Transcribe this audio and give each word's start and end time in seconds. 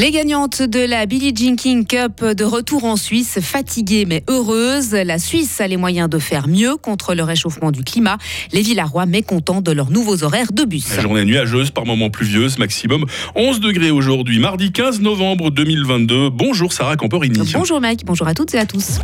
Les 0.00 0.12
gagnantes 0.12 0.62
de 0.62 0.80
la 0.80 1.04
Billie 1.04 1.34
Jean 1.36 1.56
King 1.56 1.84
Cup 1.84 2.24
de 2.24 2.42
retour 2.42 2.84
en 2.84 2.96
Suisse, 2.96 3.38
fatiguées 3.38 4.06
mais 4.06 4.24
heureuses. 4.30 4.92
La 4.92 5.18
Suisse 5.18 5.60
a 5.60 5.68
les 5.68 5.76
moyens 5.76 6.08
de 6.08 6.18
faire 6.18 6.48
mieux 6.48 6.76
contre 6.76 7.14
le 7.14 7.22
réchauffement 7.22 7.70
du 7.70 7.84
climat. 7.84 8.16
Les 8.50 8.62
Villarois 8.62 9.04
mécontents 9.04 9.60
de 9.60 9.72
leurs 9.72 9.90
nouveaux 9.90 10.24
horaires 10.24 10.52
de 10.52 10.64
bus. 10.64 10.96
La 10.96 11.02
journée 11.02 11.26
nuageuse, 11.26 11.70
par 11.70 11.84
moments 11.84 12.08
pluvieuse, 12.08 12.56
maximum 12.56 13.04
11 13.34 13.60
degrés 13.60 13.90
aujourd'hui, 13.90 14.38
mardi 14.38 14.72
15 14.72 15.00
novembre 15.00 15.50
2022. 15.50 16.30
Bonjour 16.30 16.72
Sarah 16.72 16.96
Camporini. 16.96 17.38
Bonjour 17.52 17.78
Mike, 17.78 18.06
bonjour 18.06 18.26
à 18.26 18.32
toutes 18.32 18.54
et 18.54 18.58
à 18.58 18.64
tous. 18.64 19.00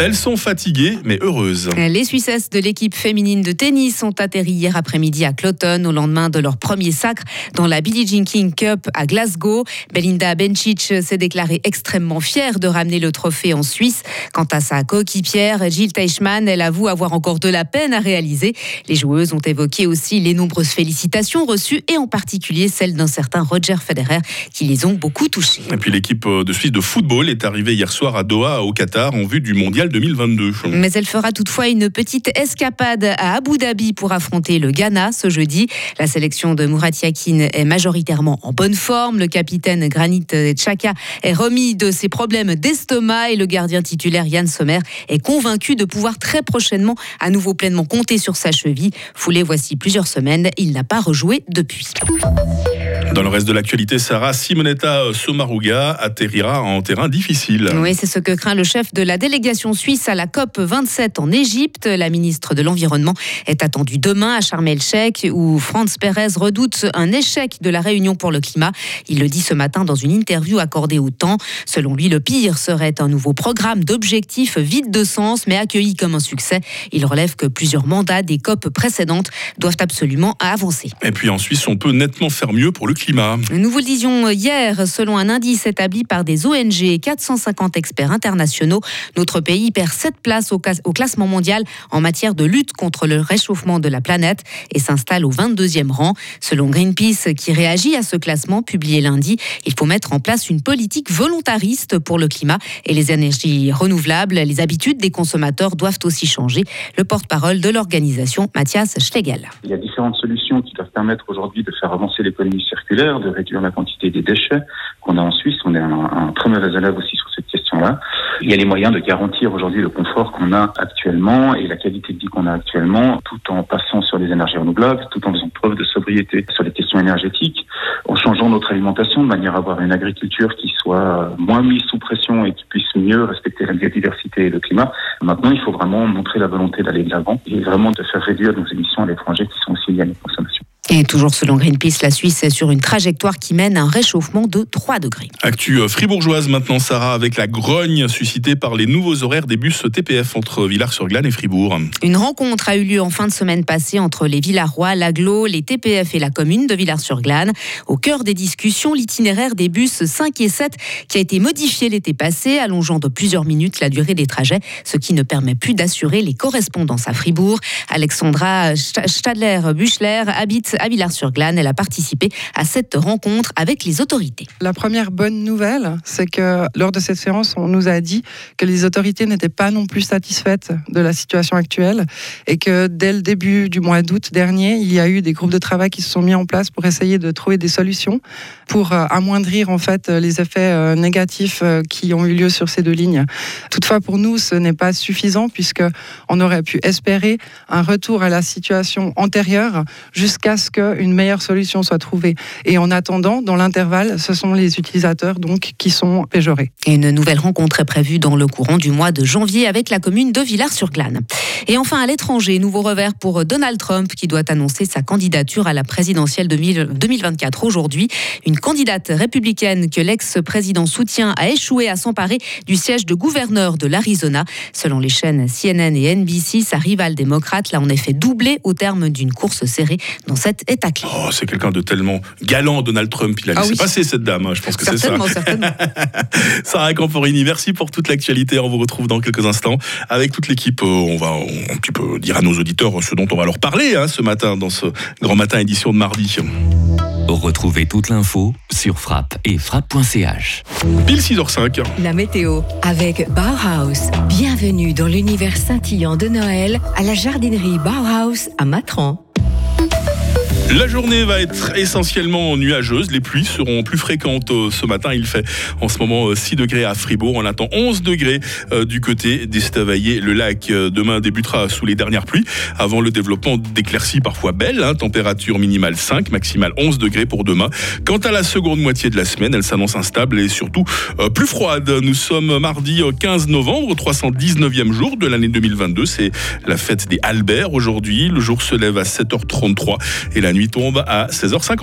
Elles 0.00 0.14
sont 0.14 0.36
fatiguées 0.36 0.96
mais 1.04 1.18
heureuses. 1.20 1.70
Les 1.76 2.04
Suissesses 2.04 2.50
de 2.50 2.60
l'équipe 2.60 2.94
féminine 2.94 3.42
de 3.42 3.50
tennis 3.50 4.04
ont 4.04 4.14
atterri 4.20 4.52
hier 4.52 4.76
après-midi 4.76 5.24
à 5.24 5.32
Cloton 5.32 5.84
au 5.84 5.90
lendemain 5.90 6.30
de 6.30 6.38
leur 6.38 6.56
premier 6.56 6.92
sacre 6.92 7.24
dans 7.54 7.66
la 7.66 7.80
Billie 7.80 8.06
Jean 8.06 8.22
King 8.22 8.54
Cup 8.54 8.86
à 8.94 9.06
Glasgow. 9.06 9.64
Belinda 9.92 10.36
Bencic 10.36 10.94
s'est 11.02 11.18
déclarée 11.18 11.60
extrêmement 11.64 12.20
fière 12.20 12.60
de 12.60 12.68
ramener 12.68 13.00
le 13.00 13.10
trophée 13.10 13.54
en 13.54 13.64
Suisse. 13.64 14.04
Quant 14.32 14.46
à 14.52 14.60
sa 14.60 14.84
coéquipière 14.84 15.68
Jill 15.68 15.92
Teichmann, 15.92 16.46
elle 16.46 16.62
avoue 16.62 16.86
avoir 16.86 17.12
encore 17.12 17.40
de 17.40 17.48
la 17.48 17.64
peine 17.64 17.92
à 17.92 17.98
réaliser. 17.98 18.54
Les 18.88 18.94
joueuses 18.94 19.32
ont 19.32 19.42
évoqué 19.44 19.88
aussi 19.88 20.20
les 20.20 20.32
nombreuses 20.32 20.68
félicitations 20.68 21.44
reçues 21.44 21.82
et 21.92 21.96
en 21.96 22.06
particulier 22.06 22.68
celles 22.68 22.94
d'un 22.94 23.08
certain 23.08 23.42
Roger 23.42 23.76
Federer 23.84 24.20
qui 24.54 24.64
les 24.64 24.86
ont 24.86 24.94
beaucoup 24.94 25.26
touchées. 25.28 25.62
Et 25.72 25.76
puis 25.76 25.90
l'équipe 25.90 26.24
de 26.24 26.52
Suisse 26.52 26.70
de 26.70 26.80
football 26.80 27.28
est 27.28 27.44
arrivée 27.44 27.74
hier 27.74 27.90
soir 27.90 28.14
à 28.14 28.22
Doha 28.22 28.62
au 28.62 28.72
Qatar 28.72 29.14
en 29.14 29.26
vue 29.26 29.40
du 29.40 29.54
mondial 29.54 29.87
2022. 29.88 30.52
Mais 30.72 30.90
elle 30.92 31.06
fera 31.06 31.32
toutefois 31.32 31.68
une 31.68 31.90
petite 31.90 32.30
escapade 32.38 33.04
à 33.04 33.34
Abu 33.34 33.58
Dhabi 33.58 33.92
pour 33.92 34.12
affronter 34.12 34.58
le 34.58 34.70
Ghana 34.70 35.12
ce 35.12 35.28
jeudi. 35.28 35.66
La 35.98 36.06
sélection 36.06 36.54
de 36.54 36.66
Murat 36.66 36.90
Yakin 37.02 37.48
est 37.52 37.64
majoritairement 37.64 38.38
en 38.42 38.52
bonne 38.52 38.74
forme. 38.74 39.18
Le 39.18 39.26
capitaine 39.26 39.88
Granit 39.88 40.26
Xhaka 40.32 40.94
est 41.22 41.32
remis 41.32 41.74
de 41.74 41.90
ses 41.90 42.08
problèmes 42.08 42.54
d'estomac 42.54 43.30
et 43.30 43.36
le 43.36 43.46
gardien 43.46 43.82
titulaire 43.82 44.26
Yann 44.26 44.46
Sommer 44.46 44.78
est 45.08 45.18
convaincu 45.18 45.76
de 45.76 45.84
pouvoir 45.84 46.18
très 46.18 46.42
prochainement 46.42 46.94
à 47.20 47.30
nouveau 47.30 47.54
pleinement 47.54 47.84
compter 47.84 48.18
sur 48.18 48.36
sa 48.36 48.52
cheville. 48.52 48.90
Foulé 49.14 49.42
voici 49.42 49.76
plusieurs 49.76 50.06
semaines, 50.06 50.50
il 50.56 50.72
n'a 50.72 50.84
pas 50.84 51.00
rejoué 51.00 51.44
depuis. 51.48 51.86
Dans 53.14 53.22
le 53.22 53.28
reste 53.28 53.48
de 53.48 53.52
l'actualité, 53.52 53.98
Sarah 53.98 54.32
Simonetta 54.32 55.12
Sommaruga 55.12 55.90
atterrira 55.90 56.62
en 56.62 56.82
terrain 56.82 57.08
difficile. 57.08 57.70
Oui, 57.76 57.94
c'est 57.94 58.06
ce 58.06 58.18
que 58.18 58.32
craint 58.32 58.54
le 58.54 58.64
chef 58.64 58.92
de 58.92 59.02
la 59.02 59.18
délégation 59.18 59.72
suisse 59.72 60.08
à 60.08 60.14
la 60.14 60.26
COP 60.26 60.58
27 60.58 61.18
en 61.18 61.32
Égypte. 61.32 61.86
La 61.86 62.10
ministre 62.10 62.54
de 62.54 62.62
l'Environnement 62.62 63.14
est 63.46 63.64
attendue 63.64 63.98
demain 63.98 64.36
à 64.36 64.40
Sharm 64.40 64.68
el-Sheikh 64.68 65.26
où 65.32 65.58
Franz 65.58 65.96
Perez 65.98 66.28
redoute 66.36 66.86
un 66.94 67.10
échec 67.10 67.56
de 67.60 67.70
la 67.70 67.80
réunion 67.80 68.14
pour 68.14 68.30
le 68.30 68.40
climat. 68.40 68.72
Il 69.08 69.20
le 69.20 69.28
dit 69.28 69.40
ce 69.40 69.54
matin 69.54 69.84
dans 69.84 69.94
une 69.94 70.12
interview 70.12 70.58
accordée 70.58 70.98
au 70.98 71.10
temps. 71.10 71.38
Selon 71.66 71.94
lui, 71.94 72.08
le 72.08 72.20
pire 72.20 72.58
serait 72.58 72.94
un 73.00 73.08
nouveau 73.08 73.32
programme 73.32 73.84
d'objectifs 73.84 74.58
vide 74.58 74.90
de 74.90 75.02
sens 75.04 75.46
mais 75.46 75.56
accueilli 75.56 75.96
comme 75.96 76.14
un 76.14 76.20
succès. 76.20 76.60
Il 76.92 77.06
relève 77.06 77.36
que 77.36 77.46
plusieurs 77.46 77.86
mandats 77.86 78.22
des 78.22 78.38
COP 78.38 78.68
précédentes 78.68 79.30
doivent 79.58 79.76
absolument 79.80 80.36
avancer. 80.40 80.90
Et 81.02 81.12
puis 81.12 81.30
en 81.30 81.38
Suisse, 81.38 81.66
on 81.68 81.76
peut 81.76 81.92
nettement 81.92 82.30
faire 82.30 82.52
mieux 82.52 82.70
pour 82.70 82.86
le 82.86 82.94
climat. 82.98 83.36
Nous 83.50 83.70
vous 83.70 83.78
le 83.78 83.84
disions 83.84 84.28
hier, 84.28 84.86
selon 84.86 85.16
un 85.16 85.28
indice 85.28 85.66
établi 85.66 86.04
par 86.04 86.24
des 86.24 86.46
ONG 86.46 86.82
et 86.82 86.98
450 86.98 87.76
experts 87.76 88.12
internationaux, 88.12 88.80
notre 89.16 89.40
pays 89.40 89.70
perd 89.70 89.90
7 89.90 90.14
places 90.22 90.52
au, 90.52 90.58
classement 90.58 91.26
mondial 91.26 91.62
en 91.90 92.00
matière 92.00 92.34
de 92.34 92.44
lutte 92.44 92.72
contre 92.72 93.06
le 93.06 93.20
réchauffement 93.20 93.78
de 93.78 93.88
la 93.88 94.00
planète 94.00 94.42
et 94.72 94.78
s'installe 94.78 95.24
au 95.24 95.30
22e 95.30 95.90
rang. 95.90 96.14
Selon 96.40 96.68
Greenpeace, 96.68 97.34
qui 97.34 97.52
réagit 97.52 97.96
à 97.96 98.02
ce 98.02 98.16
classement 98.16 98.62
publié 98.62 99.00
lundi, 99.00 99.38
il 99.64 99.74
faut 99.78 99.86
mettre 99.86 100.12
en 100.12 100.20
place 100.20 100.50
une 100.50 100.62
politique 100.62 101.10
volontariste 101.10 101.98
pour 101.98 102.18
le 102.18 102.28
climat 102.28 102.58
et 102.84 102.94
les 102.94 103.12
énergies 103.12 103.72
renouvelables. 103.72 104.34
Les 104.34 104.60
habitudes 104.60 104.98
des 104.98 105.10
consommateurs 105.10 105.76
doivent 105.76 105.98
aussi 106.04 106.26
changer. 106.26 106.64
Le 106.96 107.04
porte-parole 107.04 107.60
de 107.60 107.68
l'organisation, 107.68 108.48
Mathias 108.54 108.98
Schlegel. 108.98 109.48
Il 109.64 109.70
y 109.70 109.74
a 109.74 109.76
différentes 109.76 110.16
solutions 110.16 110.62
qui 110.62 110.74
doivent 110.74 110.90
permettre 110.90 111.24
aujourd'hui 111.28 111.62
de 111.62 111.72
faire 111.78 111.92
avancer 111.92 112.22
l'économie 112.22 112.62
circulaire, 112.62 112.87
de 112.96 113.28
réduire 113.28 113.60
la 113.60 113.70
quantité 113.70 114.10
des 114.10 114.22
déchets 114.22 114.62
qu'on 115.00 115.18
a 115.18 115.22
en 115.22 115.30
Suisse. 115.30 115.56
On 115.64 115.74
est 115.74 115.80
un, 115.80 116.04
un 116.04 116.32
très 116.32 116.48
mauvais 116.48 116.72
élève 116.76 116.96
aussi 116.96 117.16
sur 117.16 117.28
cette 117.34 117.46
question-là. 117.46 118.00
Il 118.40 118.50
y 118.50 118.54
a 118.54 118.56
les 118.56 118.64
moyens 118.64 118.92
de 118.92 118.98
garantir 118.98 119.52
aujourd'hui 119.52 119.82
le 119.82 119.88
confort 119.88 120.32
qu'on 120.32 120.52
a 120.52 120.72
actuellement 120.78 121.54
et 121.54 121.66
la 121.66 121.76
qualité 121.76 122.12
de 122.12 122.18
vie 122.18 122.26
qu'on 122.26 122.46
a 122.46 122.54
actuellement, 122.54 123.20
tout 123.24 123.40
en 123.52 123.62
passant 123.62 124.00
sur 124.02 124.18
les 124.18 124.30
énergies 124.30 124.58
renouvelables, 124.58 125.06
tout 125.10 125.26
en 125.26 125.32
faisant 125.32 125.48
preuve 125.48 125.74
de 125.74 125.84
sobriété 125.84 126.44
sur 126.50 126.64
les 126.64 126.70
questions 126.70 126.98
énergétiques, 126.98 127.66
en 128.06 128.16
changeant 128.16 128.48
notre 128.48 128.70
alimentation 128.70 129.22
de 129.22 129.28
manière 129.28 129.54
à 129.54 129.58
avoir 129.58 129.80
une 129.80 129.92
agriculture 129.92 130.54
qui 130.56 130.72
soit 130.78 131.34
moins 131.38 131.62
mise 131.62 131.82
sous 131.82 131.98
pression 131.98 132.44
et 132.44 132.52
qui 132.52 132.64
puisse 132.68 132.94
mieux 132.96 133.24
respecter 133.24 133.66
la 133.66 133.72
biodiversité 133.72 134.46
et 134.46 134.50
le 134.50 134.60
climat. 134.60 134.92
Maintenant, 135.22 135.50
il 135.50 135.60
faut 135.60 135.72
vraiment 135.72 136.06
montrer 136.06 136.38
la 136.38 136.46
volonté 136.46 136.82
d'aller 136.82 137.02
de 137.02 137.10
l'avant 137.10 137.40
et 137.46 137.60
vraiment 137.60 137.90
de 137.90 138.02
faire 138.02 138.22
réduire 138.22 138.56
nos 138.56 138.66
émissions 138.66 139.02
à 139.02 139.06
l'étranger 139.06 139.46
qui 139.46 139.58
sont 139.60 139.72
aussi 139.72 139.92
liées 139.92 140.02
à 140.02 140.06
nos 140.06 140.14
consommations. 140.14 140.64
Et 140.90 141.04
toujours 141.04 141.34
selon 141.34 141.56
Greenpeace, 141.56 142.00
la 142.00 142.10
Suisse 142.10 142.42
est 142.42 142.50
sur 142.50 142.70
une 142.70 142.80
trajectoire 142.80 143.38
qui 143.38 143.52
mène 143.52 143.76
à 143.76 143.82
un 143.82 143.88
réchauffement 143.88 144.46
de 144.46 144.62
3 144.62 145.00
degrés. 145.00 145.28
Actu 145.42 145.86
fribourgeoise 145.86 146.48
maintenant, 146.48 146.78
Sarah, 146.78 147.12
avec 147.12 147.36
la 147.36 147.46
grogne 147.46 148.08
suscitée 148.08 148.56
par 148.56 148.74
les 148.74 148.86
nouveaux 148.86 149.22
horaires 149.22 149.46
des 149.46 149.58
bus 149.58 149.82
TPF 149.92 150.34
entre 150.34 150.66
Villars-sur-Glane 150.66 151.26
et 151.26 151.30
Fribourg. 151.30 151.78
Une 152.02 152.16
rencontre 152.16 152.70
a 152.70 152.76
eu 152.76 152.84
lieu 152.84 153.02
en 153.02 153.10
fin 153.10 153.26
de 153.26 153.32
semaine 153.32 153.66
passée 153.66 153.98
entre 153.98 154.26
les 154.26 154.40
Villarois, 154.40 154.94
l'Aglo, 154.94 155.44
les 155.44 155.60
TPF 155.60 156.14
et 156.14 156.18
la 156.18 156.30
commune 156.30 156.66
de 156.66 156.74
Villars-sur-Glane. 156.74 157.52
Au 157.86 157.98
cœur 157.98 158.24
des 158.24 158.32
discussions, 158.32 158.94
l'itinéraire 158.94 159.54
des 159.54 159.68
bus 159.68 160.06
5 160.06 160.40
et 160.40 160.48
7 160.48 160.72
qui 161.08 161.18
a 161.18 161.20
été 161.20 161.38
modifié 161.38 161.90
l'été 161.90 162.14
passé, 162.14 162.58
allongeant 162.58 162.98
de 162.98 163.08
plusieurs 163.08 163.44
minutes 163.44 163.80
la 163.80 163.90
durée 163.90 164.14
des 164.14 164.26
trajets, 164.26 164.60
ce 164.84 164.96
qui 164.96 165.12
ne 165.12 165.22
permet 165.22 165.54
plus 165.54 165.74
d'assurer 165.74 166.22
les 166.22 166.32
correspondances 166.32 167.08
à 167.08 167.12
Fribourg. 167.12 167.60
Alexandra 167.90 168.74
Stadler-Buchler 168.74 170.24
habite 170.28 170.76
à 170.78 170.88
Villars-sur-Glane. 170.88 171.58
Elle 171.58 171.66
a 171.66 171.74
participé 171.74 172.28
à 172.54 172.64
cette 172.64 172.94
rencontre 172.94 173.52
avec 173.56 173.84
les 173.84 174.00
autorités. 174.00 174.46
La 174.60 174.72
première 174.72 175.10
bonne 175.10 175.44
nouvelle, 175.44 175.96
c'est 176.04 176.26
que 176.26 176.66
lors 176.74 176.92
de 176.92 177.00
cette 177.00 177.16
séance, 177.16 177.54
on 177.56 177.68
nous 177.68 177.88
a 177.88 178.00
dit 178.00 178.22
que 178.56 178.66
les 178.66 178.84
autorités 178.84 179.26
n'étaient 179.26 179.48
pas 179.48 179.70
non 179.70 179.86
plus 179.86 180.02
satisfaites 180.02 180.72
de 180.88 181.00
la 181.00 181.12
situation 181.12 181.56
actuelle 181.56 182.06
et 182.46 182.58
que 182.58 182.86
dès 182.86 183.12
le 183.12 183.22
début 183.22 183.68
du 183.68 183.80
mois 183.80 184.02
d'août 184.02 184.30
dernier, 184.32 184.76
il 184.76 184.92
y 184.92 185.00
a 185.00 185.08
eu 185.08 185.22
des 185.22 185.32
groupes 185.32 185.50
de 185.50 185.58
travail 185.58 185.90
qui 185.90 186.02
se 186.02 186.10
sont 186.10 186.22
mis 186.22 186.34
en 186.34 186.46
place 186.46 186.70
pour 186.70 186.84
essayer 186.84 187.18
de 187.18 187.30
trouver 187.30 187.58
des 187.58 187.68
solutions 187.68 188.20
pour 188.68 188.92
euh, 188.92 189.06
amoindrir 189.10 189.70
en 189.70 189.78
fait 189.78 190.08
les 190.08 190.40
effets 190.40 190.60
euh, 190.60 190.94
négatifs 190.94 191.60
euh, 191.62 191.82
qui 191.88 192.14
ont 192.14 192.26
eu 192.26 192.34
lieu 192.34 192.50
sur 192.50 192.68
ces 192.68 192.82
deux 192.82 192.92
lignes. 192.92 193.24
Toutefois, 193.70 194.00
pour 194.00 194.18
nous, 194.18 194.38
ce 194.38 194.54
n'est 194.54 194.72
pas 194.72 194.92
suffisant 194.92 195.48
puisque 195.48 195.82
on 196.28 196.40
aurait 196.40 196.62
pu 196.62 196.78
espérer 196.82 197.38
un 197.68 197.82
retour 197.82 198.22
à 198.22 198.28
la 198.28 198.42
situation 198.42 199.12
antérieure 199.16 199.84
jusqu'à 200.12 200.56
ce 200.56 200.67
qu'une 200.70 201.12
meilleure 201.12 201.42
solution 201.42 201.82
soit 201.82 201.98
trouvée. 201.98 202.34
Et 202.64 202.78
en 202.78 202.90
attendant, 202.90 203.42
dans 203.42 203.56
l'intervalle, 203.56 204.18
ce 204.18 204.34
sont 204.34 204.52
les 204.54 204.78
utilisateurs 204.78 205.38
donc 205.38 205.72
qui 205.78 205.90
sont 205.90 206.24
péjorés. 206.24 206.70
Et 206.86 206.94
une 206.94 207.10
nouvelle 207.10 207.38
rencontre 207.38 207.80
est 207.80 207.84
prévue 207.84 208.18
dans 208.18 208.36
le 208.36 208.46
courant 208.46 208.78
du 208.78 208.90
mois 208.90 209.12
de 209.12 209.24
janvier 209.24 209.66
avec 209.66 209.90
la 209.90 209.98
commune 209.98 210.32
de 210.32 210.40
Villars-sur-Glane. 210.40 211.20
Et 211.66 211.76
enfin, 211.76 212.00
à 212.00 212.06
l'étranger, 212.06 212.58
nouveau 212.58 212.82
revers 212.82 213.14
pour 213.14 213.44
Donald 213.44 213.78
Trump 213.78 214.12
qui 214.14 214.26
doit 214.26 214.42
annoncer 214.48 214.84
sa 214.84 215.02
candidature 215.02 215.66
à 215.66 215.72
la 215.72 215.84
présidentielle 215.84 216.48
2024 216.48 217.64
aujourd'hui. 217.64 218.08
Une 218.46 218.58
candidate 218.58 219.10
républicaine 219.14 219.90
que 219.90 220.00
l'ex-président 220.00 220.86
soutient 220.86 221.34
a 221.36 221.48
échoué 221.48 221.88
à 221.88 221.96
s'emparer 221.96 222.38
du 222.66 222.76
siège 222.76 223.06
de 223.06 223.14
gouverneur 223.14 223.76
de 223.76 223.86
l'Arizona. 223.86 224.44
Selon 224.72 224.98
les 224.98 225.08
chaînes 225.08 225.46
CNN 225.48 225.96
et 225.96 226.14
NBC, 226.14 226.62
sa 226.62 226.78
rivale 226.78 227.14
démocrate 227.14 227.72
l'a 227.72 227.80
en 227.80 227.88
effet 227.88 228.12
doublé 228.12 228.58
au 228.64 228.74
terme 228.74 229.08
d'une 229.08 229.32
course 229.32 229.64
serrée 229.64 229.98
dans 230.26 230.36
cette 230.36 230.57
Oh, 231.04 231.30
c'est 231.30 231.46
quelqu'un 231.46 231.70
de 231.70 231.80
tellement 231.80 232.20
galant, 232.42 232.82
Donald 232.82 233.10
Trump. 233.10 233.38
Il 233.44 233.50
a 233.50 233.54
laissé 233.54 233.74
ah 233.78 233.82
passer 233.82 234.04
cette 234.04 234.22
dame, 234.22 234.46
hein, 234.46 234.54
je 234.54 234.62
pense 234.62 234.76
que 234.76 234.84
c'est 234.84 234.98
ça. 234.98 235.16
Certainement. 235.32 235.68
Sarah 236.64 236.94
Camporini, 236.94 237.44
merci 237.44 237.72
pour 237.72 237.90
toute 237.90 238.08
l'actualité. 238.08 238.58
On 238.58 238.68
vous 238.68 238.78
retrouve 238.78 239.06
dans 239.06 239.20
quelques 239.20 239.46
instants 239.46 239.78
avec 240.08 240.32
toute 240.32 240.48
l'équipe. 240.48 240.82
Euh, 240.82 240.86
on 240.86 241.16
va 241.16 241.28
un 241.28 241.76
petit 241.76 241.92
peu 241.92 242.18
dire 242.18 242.36
à 242.36 242.42
nos 242.42 242.52
auditeurs 242.52 243.02
ce 243.02 243.14
dont 243.14 243.26
on 243.30 243.36
va 243.36 243.44
leur 243.44 243.58
parler 243.58 243.94
hein, 243.96 244.08
ce 244.08 244.22
matin 244.22 244.56
dans 244.56 244.70
ce 244.70 244.86
grand 245.20 245.36
matin 245.36 245.58
édition 245.58 245.92
de 245.92 245.98
mardi. 245.98 246.36
Retrouvez 247.28 247.86
toute 247.86 248.08
l'info 248.08 248.54
sur 248.70 248.98
frappe 248.98 249.36
et 249.44 249.58
frappe.ch. 249.58 250.62
Pile 251.06 251.20
6h05. 251.20 251.82
La 252.02 252.12
météo 252.12 252.62
avec 252.82 253.28
Bauhaus. 253.30 254.10
Bienvenue 254.28 254.94
dans 254.94 255.06
l'univers 255.06 255.56
scintillant 255.56 256.16
de 256.16 256.28
Noël 256.28 256.80
à 256.96 257.02
la 257.02 257.14
jardinerie 257.14 257.78
Bauhaus 257.78 258.48
à 258.56 258.64
Matran. 258.64 259.27
La 260.76 260.86
journée 260.86 261.24
va 261.24 261.40
être 261.40 261.76
essentiellement 261.76 262.54
nuageuse. 262.58 263.10
Les 263.10 263.20
pluies 263.20 263.46
seront 263.46 263.82
plus 263.82 263.96
fréquentes 263.96 264.50
euh, 264.50 264.70
ce 264.70 264.84
matin. 264.84 265.14
Il 265.14 265.24
fait 265.24 265.42
en 265.80 265.88
ce 265.88 265.98
moment 265.98 266.34
6 266.34 266.54
euh, 266.54 266.56
degrés 266.56 266.84
à 266.84 266.94
Fribourg. 266.94 267.36
On 267.36 267.46
attend 267.46 267.68
11 267.72 268.02
degrés 268.02 268.40
euh, 268.70 268.84
du 268.84 269.00
côté 269.00 269.46
d'Estavayer. 269.46 270.20
Le 270.20 270.34
lac 270.34 270.68
demain 270.68 271.20
débutera 271.20 271.70
sous 271.70 271.86
les 271.86 271.94
dernières 271.94 272.26
pluies 272.26 272.44
avant 272.78 273.00
le 273.00 273.10
développement 273.10 273.56
d'éclaircies 273.56 274.20
parfois 274.20 274.52
belles. 274.52 274.82
Hein. 274.82 274.94
température 274.94 275.58
minimale 275.58 275.96
5, 275.96 276.30
maximale 276.30 276.72
11 276.76 276.98
degrés 276.98 277.24
pour 277.24 277.44
demain. 277.44 277.70
Quant 278.04 278.18
à 278.18 278.30
la 278.30 278.42
seconde 278.42 278.80
moitié 278.80 279.08
de 279.08 279.16
la 279.16 279.24
semaine, 279.24 279.54
elle 279.54 279.62
s'annonce 279.62 279.96
instable 279.96 280.38
et 280.38 280.48
surtout 280.48 280.84
plus 281.34 281.46
froide. 281.46 281.90
Nous 282.02 282.14
sommes 282.14 282.58
mardi 282.58 283.02
15 283.18 283.48
novembre, 283.48 283.94
319e 283.94 284.92
jour 284.92 285.16
de 285.16 285.26
l'année 285.26 285.48
2022. 285.48 286.04
C'est 286.04 286.30
la 286.66 286.76
fête 286.76 287.08
des 287.08 287.18
Albert 287.22 287.72
aujourd'hui. 287.72 288.28
Le 288.28 288.40
jour 288.40 288.60
se 288.60 288.74
lève 288.74 288.98
à 288.98 289.04
7h33 289.04 289.96
et 290.34 290.40
la 290.40 290.52
tombe 290.66 291.04
à 291.06 291.26
16h50. 291.28 291.76